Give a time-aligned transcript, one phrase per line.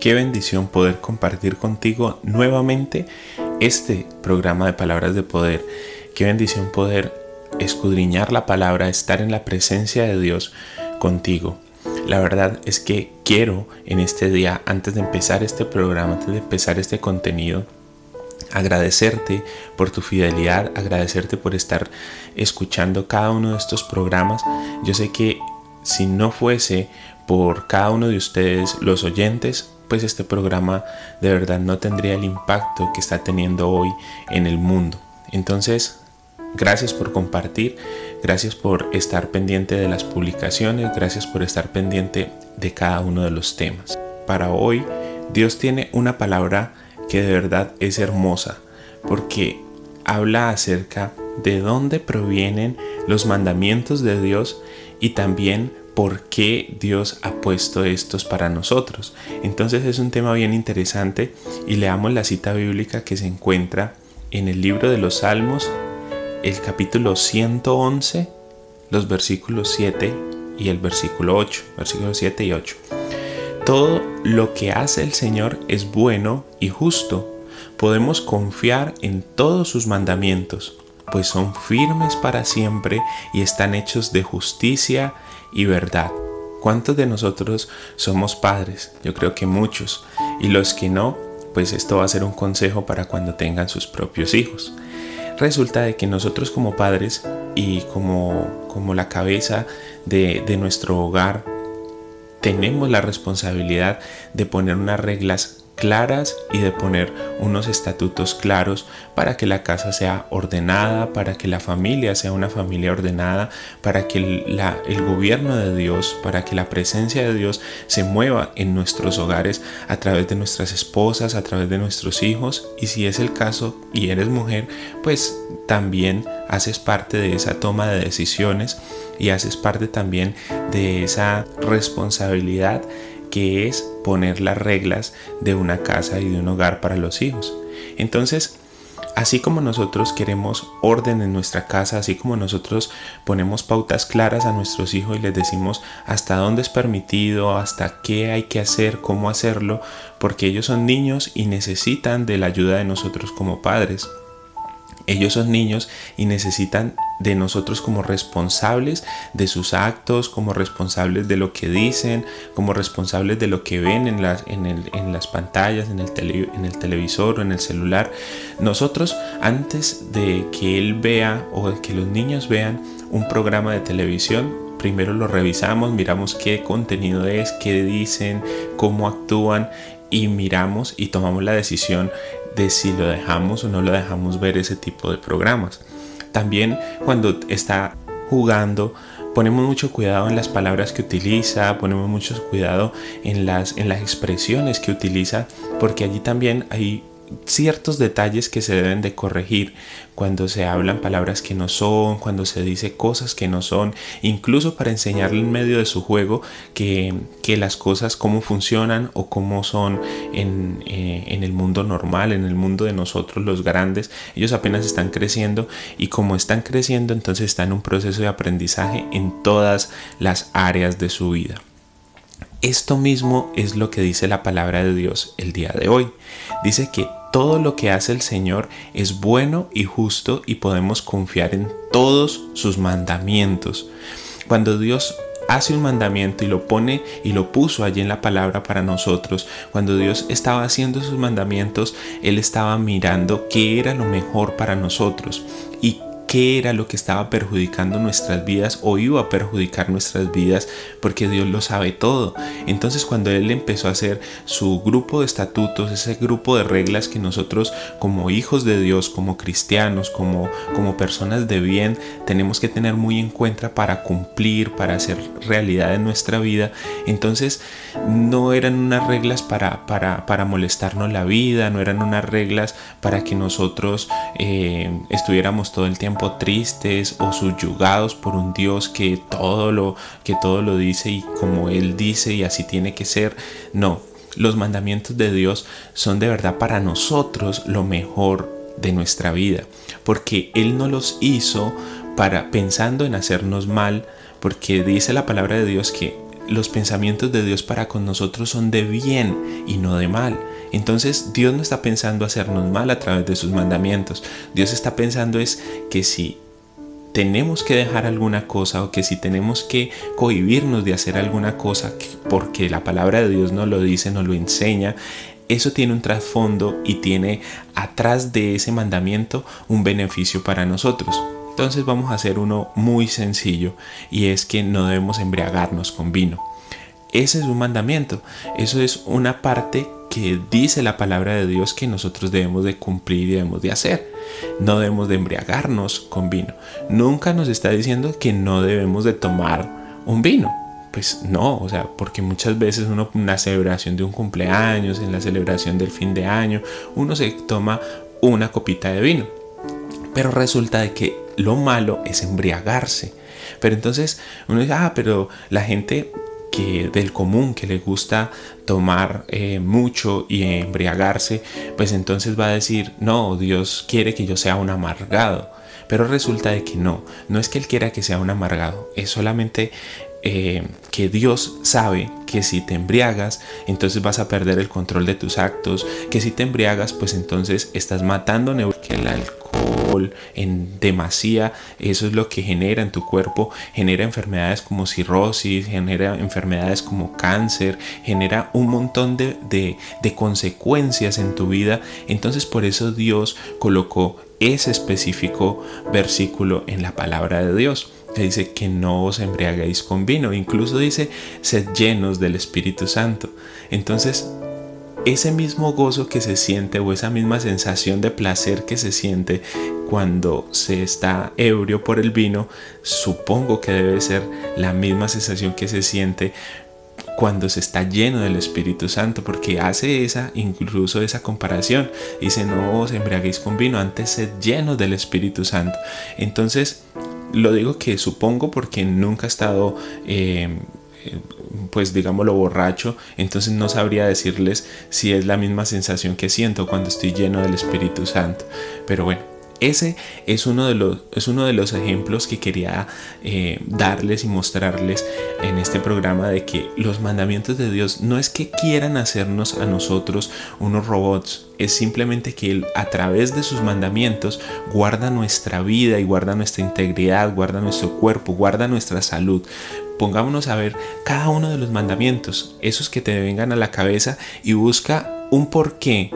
[0.00, 3.04] Qué bendición poder compartir contigo nuevamente
[3.60, 5.62] este programa de palabras de poder.
[6.14, 7.12] Qué bendición poder
[7.58, 10.54] escudriñar la palabra, estar en la presencia de Dios
[11.00, 11.58] contigo.
[12.06, 16.38] La verdad es que quiero en este día, antes de empezar este programa, antes de
[16.38, 17.66] empezar este contenido,
[18.52, 19.44] agradecerte
[19.76, 21.90] por tu fidelidad, agradecerte por estar
[22.36, 24.42] escuchando cada uno de estos programas.
[24.82, 25.38] Yo sé que
[25.82, 26.88] si no fuese
[27.26, 30.84] por cada uno de ustedes, los oyentes, pues este programa
[31.20, 33.90] de verdad no tendría el impacto que está teniendo hoy
[34.30, 34.98] en el mundo.
[35.32, 35.98] Entonces,
[36.54, 37.76] gracias por compartir,
[38.22, 43.32] gracias por estar pendiente de las publicaciones, gracias por estar pendiente de cada uno de
[43.32, 43.98] los temas.
[44.28, 44.84] Para hoy,
[45.32, 46.72] Dios tiene una palabra
[47.08, 48.58] que de verdad es hermosa,
[49.08, 49.60] porque
[50.04, 51.10] habla acerca
[51.42, 52.76] de dónde provienen
[53.08, 54.62] los mandamientos de Dios
[55.00, 59.14] y también por qué Dios ha puesto estos para nosotros.
[59.42, 61.34] Entonces es un tema bien interesante
[61.66, 63.94] y leamos la cita bíblica que se encuentra
[64.30, 65.68] en el libro de los Salmos,
[66.42, 68.28] el capítulo 111,
[68.90, 70.12] los versículos 7
[70.58, 72.76] y el versículo 8, versículos 7 y 8.
[73.66, 77.28] Todo lo que hace el Señor es bueno y justo.
[77.76, 80.76] Podemos confiar en todos sus mandamientos,
[81.12, 83.00] pues son firmes para siempre
[83.34, 85.14] y están hechos de justicia
[85.52, 86.10] y verdad.
[86.60, 88.92] ¿Cuántos de nosotros somos padres?
[89.02, 90.04] Yo creo que muchos.
[90.40, 91.16] Y los que no,
[91.54, 94.72] pues esto va a ser un consejo para cuando tengan sus propios hijos.
[95.38, 99.66] Resulta de que nosotros como padres y como, como la cabeza
[100.04, 101.44] de, de nuestro hogar,
[102.42, 104.00] tenemos la responsabilidad
[104.34, 108.86] de poner unas reglas claras y de poner unos estatutos claros
[109.16, 113.50] para que la casa sea ordenada, para que la familia sea una familia ordenada,
[113.82, 118.74] para que el, gobierno de Dios, para que la presencia de Dios se mueva en
[118.74, 122.68] nuestros hogares a través de nuestras esposas, a través de nuestros hijos.
[122.78, 124.68] Y si es el caso y eres mujer,
[125.02, 125.34] pues
[125.66, 128.78] también haces parte de esa toma de decisiones
[129.18, 130.34] y haces parte también
[130.70, 132.82] de esa responsabilidad
[133.30, 137.54] que es poner las reglas de una casa y de un hogar para los hijos.
[137.96, 138.58] Entonces,
[139.16, 142.90] así como nosotros queremos orden en nuestra casa, así como nosotros
[143.24, 148.32] ponemos pautas claras a nuestros hijos y les decimos hasta dónde es permitido, hasta qué
[148.32, 149.80] hay que hacer, cómo hacerlo,
[150.18, 154.08] porque ellos son niños y necesitan de la ayuda de nosotros como padres.
[155.06, 161.36] Ellos son niños y necesitan de nosotros como responsables de sus actos, como responsables de
[161.36, 162.24] lo que dicen,
[162.54, 166.10] como responsables de lo que ven en las, en las pantallas, en el,
[166.54, 168.10] en el televisor o en el celular.
[168.58, 172.80] Nosotros, antes de que él vea o de que los niños vean
[173.10, 178.42] un programa de televisión, primero lo revisamos, miramos qué contenido es, qué dicen,
[178.76, 179.68] cómo actúan
[180.08, 182.10] y miramos y tomamos la decisión
[182.56, 185.80] de si lo dejamos o no lo dejamos ver ese tipo de programas.
[186.32, 187.96] También cuando está
[188.28, 188.94] jugando
[189.34, 192.92] ponemos mucho cuidado en las palabras que utiliza, ponemos mucho cuidado
[193.24, 195.46] en las, en las expresiones que utiliza,
[195.78, 197.04] porque allí también hay
[197.46, 199.74] ciertos detalles que se deben de corregir
[200.14, 204.74] cuando se hablan palabras que no son, cuando se dice cosas que no son, incluso
[204.76, 206.42] para enseñarle en medio de su juego
[206.74, 207.14] que,
[207.56, 210.00] las cosas cómo funcionan o cómo son
[210.32, 214.12] en, eh, en, el mundo normal, en el mundo de nosotros los grandes.
[214.36, 215.66] Ellos apenas están creciendo
[215.98, 219.90] y como están creciendo entonces están en un proceso de aprendizaje en todas
[220.20, 221.60] las áreas de su vida.
[222.62, 226.10] Esto mismo es lo que dice la palabra de Dios el día de hoy.
[226.62, 231.54] Dice que todo lo que hace el Señor es bueno y justo y podemos confiar
[231.54, 233.86] en todos sus mandamientos.
[234.48, 235.14] Cuando Dios
[235.48, 239.48] hace un mandamiento y lo pone y lo puso allí en la palabra para nosotros.
[239.72, 245.44] Cuando Dios estaba haciendo sus mandamientos, Él estaba mirando qué era lo mejor para nosotros
[245.82, 245.98] y
[246.30, 250.68] qué era lo que estaba perjudicando nuestras vidas o iba a perjudicar nuestras vidas,
[251.02, 252.36] porque Dios lo sabe todo.
[252.68, 257.18] Entonces cuando Él empezó a hacer su grupo de estatutos, ese grupo de reglas que
[257.18, 262.94] nosotros como hijos de Dios, como cristianos, como, como personas de bien, tenemos que tener
[262.94, 265.18] muy en cuenta para cumplir, para hacer
[265.48, 266.70] realidad en nuestra vida,
[267.08, 267.60] entonces
[268.06, 273.24] no eran unas reglas para, para, para molestarnos la vida, no eran unas reglas para
[273.24, 279.72] que nosotros eh, estuviéramos todo el tiempo tristes o subyugados por un Dios que todo
[279.72, 283.36] lo que todo lo dice y como él dice y así tiene que ser.
[283.72, 284.00] No,
[284.36, 289.64] los mandamientos de Dios son de verdad para nosotros lo mejor de nuestra vida,
[290.04, 291.72] porque él no los hizo
[292.16, 294.06] para pensando en hacernos mal,
[294.40, 296.16] porque dice la palabra de Dios que
[296.48, 300.38] los pensamientos de Dios para con nosotros son de bien y no de mal.
[300.72, 304.22] Entonces Dios no está pensando hacernos mal a través de sus mandamientos.
[304.54, 306.38] Dios está pensando es que si
[307.12, 311.92] tenemos que dejar alguna cosa o que si tenemos que cohibirnos de hacer alguna cosa
[312.28, 314.94] porque la palabra de Dios nos lo dice, nos lo enseña,
[315.48, 317.40] eso tiene un trasfondo y tiene
[317.74, 321.20] atrás de ese mandamiento un beneficio para nosotros.
[321.50, 323.74] Entonces vamos a hacer uno muy sencillo
[324.10, 326.49] y es que no debemos embriagarnos con vino.
[327.12, 328.22] Ese es un mandamiento,
[328.56, 333.28] eso es una parte que dice la palabra de Dios que nosotros debemos de cumplir
[333.28, 334.12] y debemos de hacer.
[334.58, 336.52] No debemos de embriagarnos con vino.
[336.88, 339.68] Nunca nos está diciendo que no debemos de tomar
[340.06, 340.52] un vino.
[340.92, 345.12] Pues no, o sea, porque muchas veces uno en la celebración de un cumpleaños, en
[345.12, 346.60] la celebración del fin de año,
[346.96, 347.80] uno se toma
[348.20, 349.26] una copita de vino.
[350.12, 353.14] Pero resulta de que lo malo es embriagarse.
[353.60, 356.12] Pero entonces uno dice, ah, pero la gente
[356.50, 358.30] que del común que le gusta
[358.64, 361.42] tomar eh, mucho y embriagarse,
[361.76, 365.50] pues entonces va a decir, no, Dios quiere que yo sea un amargado.
[365.88, 369.10] Pero resulta de que no, no es que Él quiera que sea un amargado, es
[369.10, 369.72] solamente
[370.22, 375.14] eh, que Dios sabe que si te embriagas, entonces vas a perder el control de
[375.14, 379.39] tus actos, que si te embriagas, pues entonces estás matando que el alcohol
[380.34, 386.14] en demasía, eso es lo que genera en tu cuerpo, genera enfermedades como cirrosis, genera
[386.14, 392.92] enfermedades como cáncer, genera un montón de, de consecuencias en tu vida, entonces por eso
[392.92, 395.62] Dios colocó ese específico
[395.92, 397.92] versículo en la palabra de Dios.
[398.14, 401.10] Que dice que no os embriaguéis con vino, incluso dice
[401.42, 403.30] sed llenos del Espíritu Santo.
[403.70, 404.28] Entonces,
[405.06, 409.42] ese mismo gozo que se siente o esa misma sensación de placer que se siente
[409.88, 412.48] cuando se está ebrio por el vino,
[412.82, 414.22] supongo que debe ser
[414.56, 416.32] la misma sensación que se siente
[417.16, 421.90] cuando se está lleno del Espíritu Santo, porque hace esa, incluso esa comparación.
[422.20, 425.76] Dice, no os embriaguéis con vino, antes sed llenos del Espíritu Santo.
[426.16, 426.82] Entonces,
[427.32, 429.76] lo digo que supongo porque nunca he estado,
[430.06, 430.48] eh,
[431.70, 436.88] pues digámoslo, borracho, entonces no sabría decirles si es la misma sensación que siento cuando
[436.88, 438.44] estoy lleno del Espíritu Santo.
[438.86, 439.30] Pero bueno,
[439.60, 439.94] ese
[440.26, 442.88] es uno de los, es uno de los ejemplos que quería
[443.22, 445.04] eh, darles y mostrarles
[445.42, 449.66] en este programa de que los mandamientos de Dios no es que quieran hacernos a
[449.66, 454.40] nosotros unos robots, es simplemente que Él a través de sus mandamientos
[454.72, 459.42] guarda nuestra vida y guarda nuestra integridad, guarda nuestro cuerpo, guarda nuestra salud
[460.00, 460.74] pongámonos a ver
[461.04, 465.50] cada uno de los mandamientos, esos que te vengan a la cabeza y busca un
[465.50, 466.10] porqué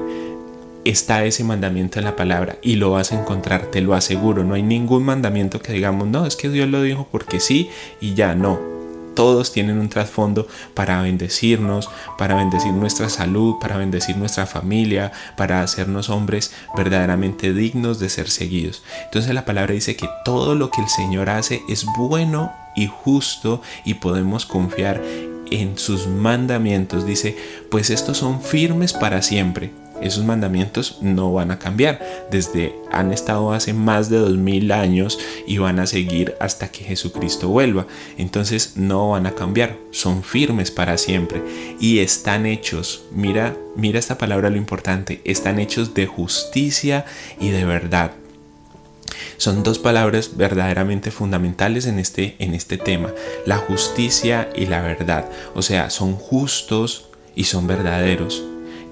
[0.87, 4.43] está ese mandamiento en la palabra y lo vas a encontrar, te lo aseguro.
[4.43, 7.69] No hay ningún mandamiento que digamos, no, es que Dios lo dijo porque sí
[8.01, 8.74] y ya no.
[9.15, 11.89] Todos tienen un trasfondo para bendecirnos,
[12.19, 18.29] para bendecir nuestra salud, para bendecir nuestra familia, para hacernos hombres verdaderamente dignos de ser
[18.29, 18.83] seguidos.
[19.05, 23.63] Entonces la palabra dice que todo lo que el Señor hace es bueno y justo
[23.85, 25.03] y podemos confiar
[25.51, 27.07] en sus mandamientos.
[27.07, 27.37] Dice,
[27.71, 32.01] pues estos son firmes para siempre esos mandamientos no van a cambiar.
[32.31, 36.85] Desde han estado hace más de dos mil años y van a seguir hasta que
[36.85, 37.87] Jesucristo vuelva.
[38.19, 41.43] Entonces no van a cambiar, son firmes para siempre
[41.81, 43.05] y están hechos.
[43.13, 47.05] Mira, mira esta palabra lo importante, están hechos de justicia
[47.41, 48.13] y de verdad.
[49.37, 53.13] Son dos palabras verdaderamente fundamentales en este, en este tema,
[53.47, 55.29] la justicia y la verdad.
[55.55, 58.45] O sea, son justos y son verdaderos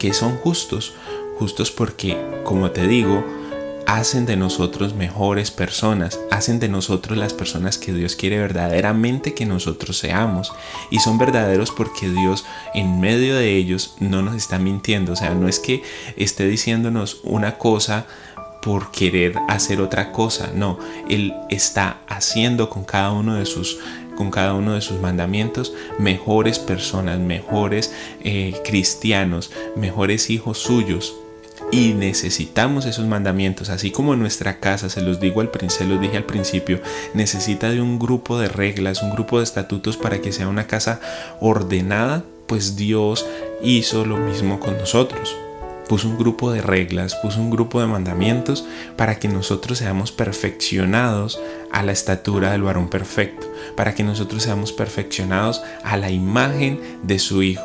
[0.02, 0.94] que son justos,
[1.38, 3.24] justos porque, como te digo,
[3.86, 9.46] hacen de nosotros mejores personas, hacen de nosotros las personas que Dios quiere verdaderamente que
[9.46, 10.52] nosotros seamos.
[10.90, 12.44] Y son verdaderos porque Dios
[12.74, 15.12] en medio de ellos no nos está mintiendo.
[15.12, 15.84] O sea, no es que
[16.16, 18.06] esté diciéndonos una cosa
[18.60, 20.78] por querer hacer otra cosa, no,
[21.08, 23.78] Él está haciendo con cada uno de sus
[24.16, 27.92] con cada uno de sus mandamientos mejores personas, mejores
[28.22, 31.14] eh, cristianos, mejores hijos suyos,
[31.72, 36.18] y necesitamos esos mandamientos, así como nuestra casa, se los digo al se los dije
[36.18, 36.80] al principio,
[37.14, 41.00] necesita de un grupo de reglas, un grupo de estatutos para que sea una casa
[41.40, 43.26] ordenada, pues Dios
[43.62, 45.34] hizo lo mismo con nosotros.
[45.88, 48.64] Puso un grupo de reglas, puso un grupo de mandamientos
[48.96, 53.46] para que nosotros seamos perfeccionados a la estatura del varón perfecto,
[53.76, 57.64] para que nosotros seamos perfeccionados a la imagen de su Hijo.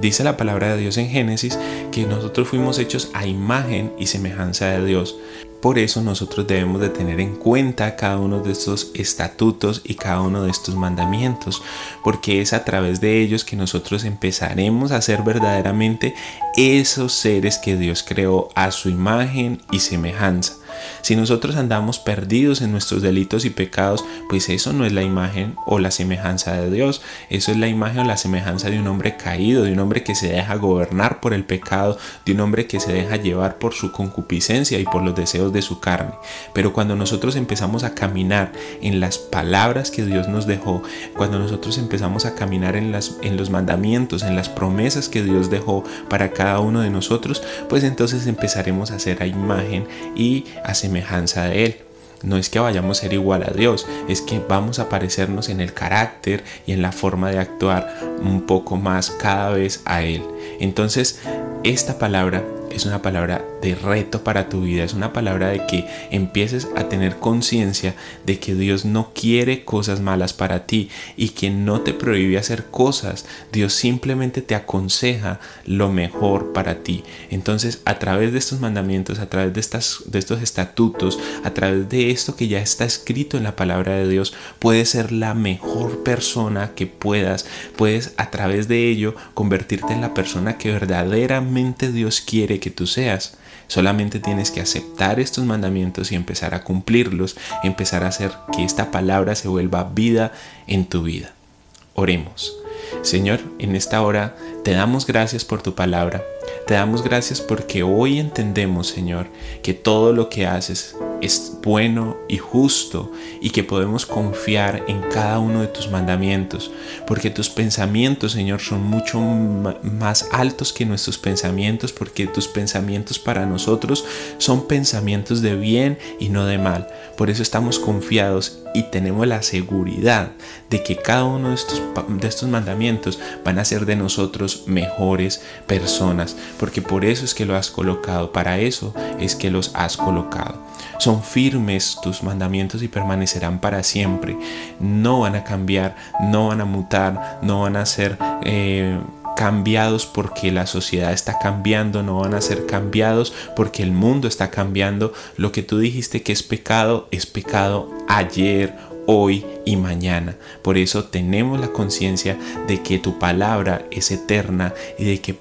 [0.00, 1.58] Dice la palabra de Dios en Génesis
[1.92, 5.16] que nosotros fuimos hechos a imagen y semejanza de Dios.
[5.64, 10.20] Por eso nosotros debemos de tener en cuenta cada uno de estos estatutos y cada
[10.20, 11.62] uno de estos mandamientos,
[12.02, 16.14] porque es a través de ellos que nosotros empezaremos a ser verdaderamente
[16.54, 20.52] esos seres que Dios creó a su imagen y semejanza.
[21.02, 25.56] Si nosotros andamos perdidos en nuestros delitos y pecados, pues eso no es la imagen
[25.66, 29.16] o la semejanza de Dios, eso es la imagen o la semejanza de un hombre
[29.16, 32.80] caído, de un hombre que se deja gobernar por el pecado, de un hombre que
[32.80, 36.14] se deja llevar por su concupiscencia y por los deseos de su carne.
[36.52, 40.82] Pero cuando nosotros empezamos a caminar en las palabras que Dios nos dejó,
[41.16, 45.50] cuando nosotros empezamos a caminar en, las, en los mandamientos, en las promesas que Dios
[45.50, 50.74] dejó para cada uno de nosotros, pues entonces empezaremos a hacer a imagen y a
[50.74, 51.76] semejanza de Él.
[52.22, 55.60] No es que vayamos a ser igual a Dios, es que vamos a parecernos en
[55.60, 60.22] el carácter y en la forma de actuar un poco más cada vez a Él.
[60.58, 61.20] Entonces,
[61.64, 62.42] esta palabra
[62.74, 66.88] es una palabra de reto para tu vida, es una palabra de que empieces a
[66.88, 67.94] tener conciencia
[68.26, 72.66] de que Dios no quiere cosas malas para ti y que no te prohíbe hacer
[72.66, 77.04] cosas, Dios simplemente te aconseja lo mejor para ti.
[77.30, 81.88] Entonces, a través de estos mandamientos, a través de, estas, de estos estatutos, a través
[81.88, 86.02] de esto que ya está escrito en la palabra de Dios, puedes ser la mejor
[86.02, 92.20] persona que puedas, puedes a través de ello convertirte en la persona que verdaderamente Dios
[92.20, 93.34] quiere que tú seas.
[93.68, 98.90] Solamente tienes que aceptar estos mandamientos y empezar a cumplirlos, empezar a hacer que esta
[98.90, 100.32] palabra se vuelva vida
[100.66, 101.34] en tu vida.
[101.92, 102.56] Oremos.
[103.02, 106.22] Señor, en esta hora te damos gracias por tu palabra.
[106.66, 109.26] Te damos gracias porque hoy entendemos, Señor,
[109.62, 115.38] que todo lo que haces es bueno y justo y que podemos confiar en cada
[115.38, 116.70] uno de tus mandamientos,
[117.06, 123.46] porque tus pensamientos, Señor, son mucho más altos que nuestros pensamientos, porque tus pensamientos para
[123.46, 124.04] nosotros
[124.38, 126.88] son pensamientos de bien y no de mal.
[127.16, 130.32] Por eso estamos confiados y tenemos la seguridad
[130.68, 136.82] de que cada uno de estos, mandamientos van a ser de nosotros mejores personas, porque
[136.82, 140.62] por eso es que lo has colocado, para eso es que los has colocado.
[140.98, 144.36] Son firmes tus mandamientos y permanecerán para siempre.
[144.78, 148.18] No van a cambiar, no van a mutar, no van a ser...
[148.42, 148.98] Eh,
[149.34, 154.50] cambiados porque la sociedad está cambiando, no van a ser cambiados porque el mundo está
[154.50, 155.12] cambiando.
[155.36, 160.36] Lo que tú dijiste que es pecado, es pecado ayer, hoy y mañana.
[160.62, 165.36] Por eso tenemos la conciencia de que tu palabra es eterna y de que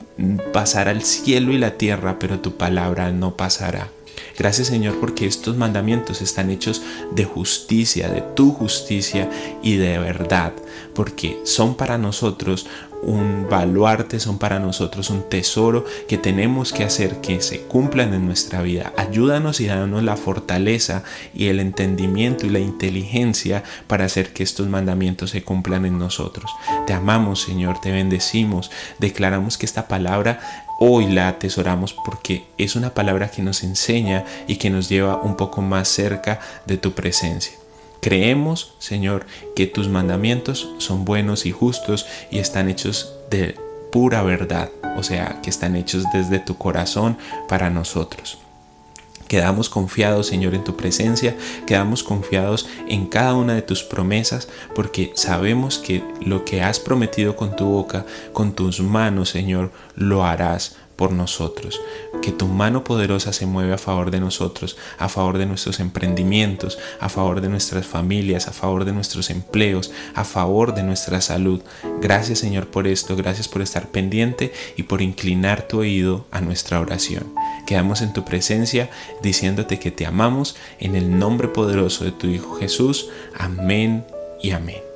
[0.51, 3.89] pasará el cielo y la tierra, pero tu palabra no pasará.
[4.37, 9.29] Gracias Señor porque estos mandamientos están hechos de justicia, de tu justicia
[9.61, 10.53] y de verdad,
[10.93, 12.67] porque son para nosotros
[13.03, 18.25] un baluarte, son para nosotros un tesoro que tenemos que hacer que se cumplan en
[18.25, 18.93] nuestra vida.
[18.97, 21.03] Ayúdanos y danos la fortaleza
[21.33, 26.51] y el entendimiento y la inteligencia para hacer que estos mandamientos se cumplan en nosotros.
[26.87, 30.39] Te amamos Señor, te bendecimos, declaramos que esta palabra
[30.85, 35.37] hoy la atesoramos porque es una palabra que nos enseña y que nos lleva un
[35.37, 37.53] poco más cerca de tu presencia.
[38.01, 39.25] Creemos, Señor,
[39.55, 43.55] que tus mandamientos son buenos y justos y están hechos de
[43.93, 48.39] pura verdad, o sea, que están hechos desde tu corazón para nosotros.
[49.33, 51.35] Quedamos confiados, Señor, en tu presencia,
[51.65, 57.35] quedamos confiados en cada una de tus promesas, porque sabemos que lo que has prometido
[57.35, 61.81] con tu boca, con tus manos, Señor, lo harás por nosotros.
[62.21, 66.77] Que tu mano poderosa se mueve a favor de nosotros, a favor de nuestros emprendimientos,
[66.99, 71.61] a favor de nuestras familias, a favor de nuestros empleos, a favor de nuestra salud.
[72.01, 76.79] Gracias Señor por esto, gracias por estar pendiente y por inclinar tu oído a nuestra
[76.79, 77.33] oración.
[77.65, 78.89] Quedamos en tu presencia
[79.21, 83.09] diciéndote que te amamos en el nombre poderoso de tu Hijo Jesús.
[83.37, 84.05] Amén
[84.41, 84.92] y amén.